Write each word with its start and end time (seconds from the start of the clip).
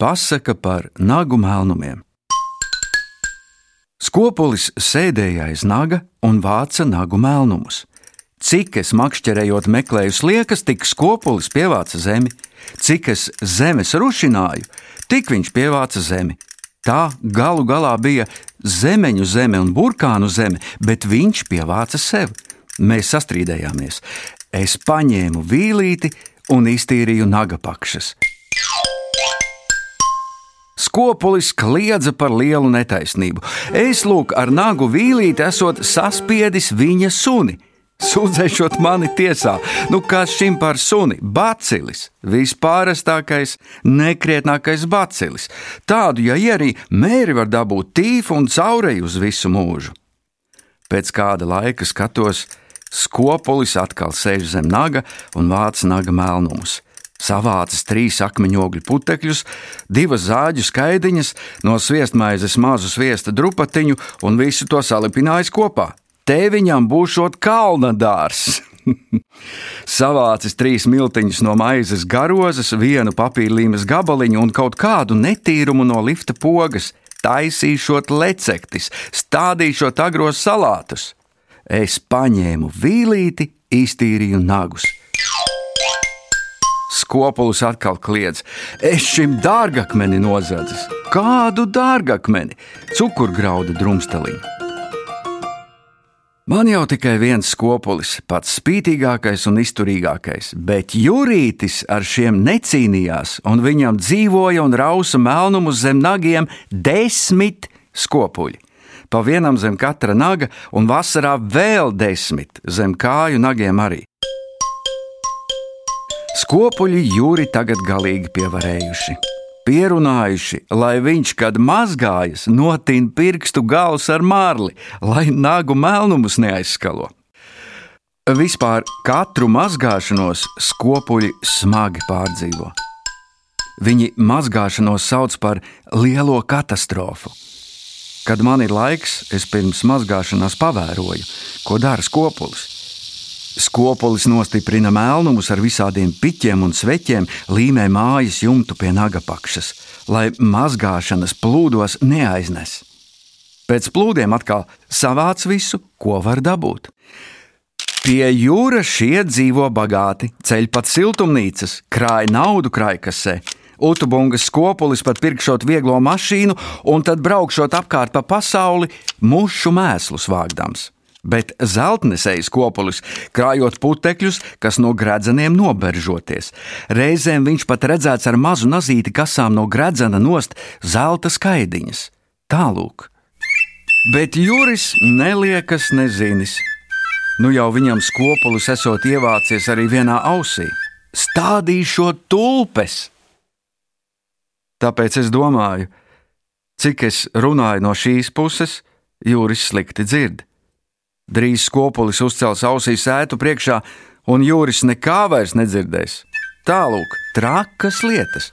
Pasaka 0.00 0.54
par 0.54 0.86
nagu 0.96 1.36
melnumiem. 1.36 1.98
Skopulis 4.00 4.70
sēdēja 4.80 5.50
aiz 5.50 5.60
naga 5.60 5.98
un 6.24 6.38
vāca 6.40 6.86
nagu 6.88 7.18
melnumus. 7.20 7.82
Cik 8.40 8.78
es 8.80 8.94
makšķerējot 8.96 9.68
meklēju 9.68 10.14
sliekas, 10.16 10.64
tik 10.64 10.88
skopulis 10.88 11.50
pievāca 11.52 12.00
zemi. 12.00 12.32
Cik 12.80 13.10
es 13.12 13.26
zemes 13.44 13.92
rušināju, 13.92 14.64
tik 15.12 15.28
viņš 15.34 15.52
pievāca 15.52 16.00
zemi. 16.00 16.38
Tā 16.80 17.12
galu 17.20 17.68
galā 17.68 17.92
bija 18.00 18.24
zemeņu 18.64 19.28
zeme 19.28 19.60
un 19.60 19.74
burkānu 19.76 20.32
zeme, 20.32 20.64
bet 20.80 21.04
viņš 21.04 21.44
pievāca 21.52 22.00
sev. 22.00 22.32
Mēs 22.80 23.12
sastrīdējāmies. 23.12 24.00
Es 24.48 24.80
paņēmu 24.80 25.44
vīlīti 25.44 26.14
un 26.56 26.72
iztīrīju 26.72 27.28
nagapakšas. 27.28 28.14
Skopulis 30.80 31.52
kliedza 31.52 32.12
par 32.16 32.32
lielu 32.32 32.70
netaisnību. 32.72 33.42
Es 33.76 34.06
lūk, 34.08 34.32
ar 34.38 34.52
nagu 34.54 34.88
vīlīti 34.88 35.44
esot 35.44 35.82
saspiedis 35.84 36.70
viņa 36.76 37.10
suni. 37.12 37.58
Sūdzēšot 38.00 38.78
mani 38.80 39.10
tiesā, 39.12 39.58
nu 39.92 40.00
kas 40.00 40.32
šim 40.32 40.56
par 40.56 40.78
suni? 40.80 41.18
Bacilis, 41.20 42.06
vispārastākais, 42.24 43.58
nekrietnākais 43.84 44.86
bacilis. 44.88 45.50
Tādu, 45.84 46.24
ja 46.24 46.38
arī 46.56 46.72
mēri 46.88 47.36
var 47.36 47.52
dabūt 47.52 47.92
tīfu 48.00 48.38
un 48.40 48.48
caureju 48.48 49.04
uz 49.04 49.20
visu 49.20 49.52
mūžu. 49.52 49.92
Pēc 50.88 51.12
kāda 51.12 51.44
laika 51.44 51.84
skatos, 51.84 52.46
skopulis 52.88 53.76
atkal 53.76 54.16
sēž 54.16 54.48
zem 54.56 54.72
naga 54.72 55.04
un 55.36 55.52
vāc 55.52 55.84
naga 55.84 56.14
melnumus 56.14 56.80
savācis 57.20 57.84
trīs 57.88 58.20
akmeņogļu 58.24 58.84
putekļus, 58.88 59.44
divas 59.92 60.26
zāģu 60.30 60.64
skaidiņas, 60.66 61.34
no 61.68 61.76
sviestmaizes 61.78 62.56
mazu 62.60 62.88
sviesta 62.92 63.34
drupatiņu 63.34 63.98
un 64.26 64.40
visu 64.40 64.68
to 64.70 64.80
salipinājis 64.84 65.52
kopā. 65.54 65.92
Te 66.24 66.48
viņam 66.52 66.88
būšot 66.90 67.40
kalna 67.42 67.92
dārs. 67.96 68.60
Savācis 69.98 70.56
trīs 70.58 70.86
miltiņus 70.90 71.42
no 71.46 71.56
maizes 71.58 72.06
garozes, 72.08 72.72
vienu 72.78 73.12
papīrlīmes 73.16 73.86
gabaliņu 73.88 74.40
un 74.40 74.52
kaut 74.54 74.78
kādu 74.80 75.16
netīrumu 75.18 75.86
no 75.88 76.00
lifta 76.04 76.36
pogas, 76.36 76.92
taisīšot 77.24 78.12
lecektis, 78.14 78.90
stādīšot 79.12 80.00
agros 80.00 80.40
salātus. 80.40 81.12
Es 81.70 82.00
paņēmu 82.00 82.70
vīlīti, 82.74 83.50
iztīrīju 83.70 84.40
nagus. 84.42 84.88
Skopulis 86.90 87.62
atkal 87.62 87.98
kliedz: 88.02 88.44
Es 88.82 89.06
šim 89.06 89.38
dārgakmeni 89.44 90.18
nozadzis. 90.22 90.88
Kādu 91.14 91.66
dārgakmeni? 91.70 92.58
Cukurgraudu 92.98 93.76
drumsteliņu. 93.78 94.58
Man 96.50 96.66
jau 96.66 96.82
tikai 96.90 97.12
viens 97.22 97.46
skopulis, 97.52 98.16
pats 98.26 98.56
spītīgākais 98.58 99.44
un 99.46 99.60
izturīgākais, 99.62 100.48
bet 100.58 100.96
jūrītis 100.98 101.84
ar 101.86 102.02
šiem 102.02 102.40
necīnījās, 102.42 103.36
un 103.46 103.62
viņam 103.62 104.00
dzīvoja 104.02 104.64
un 104.66 104.74
rausa 104.74 105.20
melnumu 105.22 105.70
zem 105.70 106.02
nagiem 106.02 106.50
desmit 106.72 107.70
skopuļi. 107.94 108.58
Pa 109.14 109.22
vienam 109.22 109.62
zem 109.62 109.78
katra 109.78 110.18
naga, 110.18 110.50
un 110.74 110.90
vasarā 110.90 111.38
vēl 111.38 111.94
desmit 111.94 112.58
zem 112.66 112.98
kāju 112.98 113.38
nagiem 113.38 113.86
arī. 113.86 114.09
Skopuļi 116.50 117.04
jūri 117.14 117.44
tagad 117.54 117.78
galīgi 117.86 118.26
pievarējuši. 118.34 119.12
Pierunājuši, 119.68 120.58
lai 120.74 120.96
viņš, 120.98 121.32
kad 121.38 121.60
mazgājas, 121.62 122.48
notīna 122.50 123.12
pirkstu 123.14 123.62
galus 123.62 124.08
ar 124.10 124.24
mārli, 124.26 124.74
lai 124.98 125.28
nagu 125.30 125.76
melnumus 125.78 126.40
neaizskalo. 126.42 127.06
Vispār 128.34 128.82
katru 129.06 129.46
mazgāšanos 129.46 130.42
skopuļi 130.72 131.30
smagi 131.46 132.02
pārdzīvo. 132.08 132.72
Viņi 133.86 134.10
mazgāšanos 134.18 135.06
sauc 135.06 135.38
par 135.38 135.62
lielo 135.94 136.40
katastrofu. 136.42 137.30
Kad 138.26 138.42
man 138.42 138.66
ir 138.66 138.74
laiks, 138.74 139.20
es 139.30 139.46
pirms 139.46 139.86
mazgāšanās 139.86 140.58
pavēroju, 140.58 141.30
ko 141.62 141.78
dara 141.78 142.02
skopulis. 142.02 142.79
Skopolis 143.50 144.28
nostiprina 144.30 144.92
melnumus 144.94 145.48
ar 145.50 145.58
visādiem 145.58 146.12
piķiem 146.14 146.62
un 146.62 146.74
sveķiem, 146.76 147.26
līmē 147.50 147.88
mājas 147.90 148.44
jumtu 148.44 148.76
pie 148.78 148.92
nagapakšas, 148.94 149.72
lai 150.06 150.28
mazgāšanas 150.38 151.34
plūdos 151.34 151.98
neaiznes. 152.02 152.80
Pēc 153.66 153.88
plūdiem 153.94 154.30
atkal 154.34 154.68
savāc 154.86 155.42
visu, 155.50 155.80
ko 155.98 156.20
var 156.22 156.42
dabūt. 156.42 156.92
Pie 158.04 158.30
jūras 158.30 158.86
šie 158.86 159.24
dzīvo 159.26 159.66
bagāti, 159.74 160.30
ceļ 160.46 160.70
pat 160.70 160.86
siltumnīcas, 160.90 161.80
krāj 161.90 162.30
naudu 162.30 162.70
krājkasē. 162.70 163.40
Utubungas 163.82 164.46
skopulis 164.46 165.02
pat 165.02 165.18
pirkšot 165.22 165.66
vieglo 165.66 165.98
mašīnu 166.04 166.56
un 166.92 167.02
tad 167.02 167.22
braukšot 167.24 167.74
apkārt 167.74 168.14
pa 168.14 168.22
pasauli, 168.22 168.90
mušu 169.20 169.74
mēslus 169.74 170.30
vāgdams 170.30 170.90
bet 171.22 171.52
zeltnesējs 171.58 172.50
kopulis, 172.52 173.02
krājot 173.36 173.78
putekļus, 173.82 174.40
kas 174.62 174.80
no 174.82 174.92
gredzeniem 174.96 175.56
noberžoties. 175.56 176.52
Reizēm 176.88 177.46
viņš 177.48 177.66
pat 177.68 177.86
redzēts 177.92 178.28
ar 178.30 178.40
mazu 178.40 178.70
nazīti 178.70 179.12
kasām 179.12 179.54
no 179.58 179.66
gredzena 179.70 180.20
nost 180.22 180.56
zelta 180.82 181.30
skaidiņas. 181.32 182.08
Tālūk. 182.50 183.10
Bet 184.14 184.36
Juris 184.36 184.94
neliekas 185.02 185.90
nezinis. 185.92 186.56
Nu 187.40 187.52
jau 187.52 187.68
viņam 187.72 188.00
skopulis 188.04 188.68
esot 188.72 189.04
ievācies 189.08 189.68
arī 189.72 189.86
vienā 189.88 190.18
ausī. 190.32 190.66
Stādīšot 191.16 192.26
tulpes! 192.30 193.08
Tāpēc 194.80 195.18
es 195.20 195.28
domāju, 195.32 195.90
cik 196.80 197.04
es 197.08 197.26
runāju 197.36 197.84
no 197.84 197.92
šīs 197.92 198.32
puses, 198.32 198.80
Jūris 199.20 199.66
slikti 199.68 200.06
dzird. 200.08 200.46
Drīz 201.30 201.68
skopulis 201.68 202.20
uzcels 202.24 202.64
ausīs 202.66 203.06
sētu 203.06 203.38
priekšā, 203.38 203.80
un 204.30 204.42
jūris 204.42 204.82
nekā 204.88 205.22
vairs 205.30 205.54
nedzirdēs. 205.58 206.24
Tālūk, 206.66 207.14
trakas 207.36 208.02
lietas! 208.06 208.50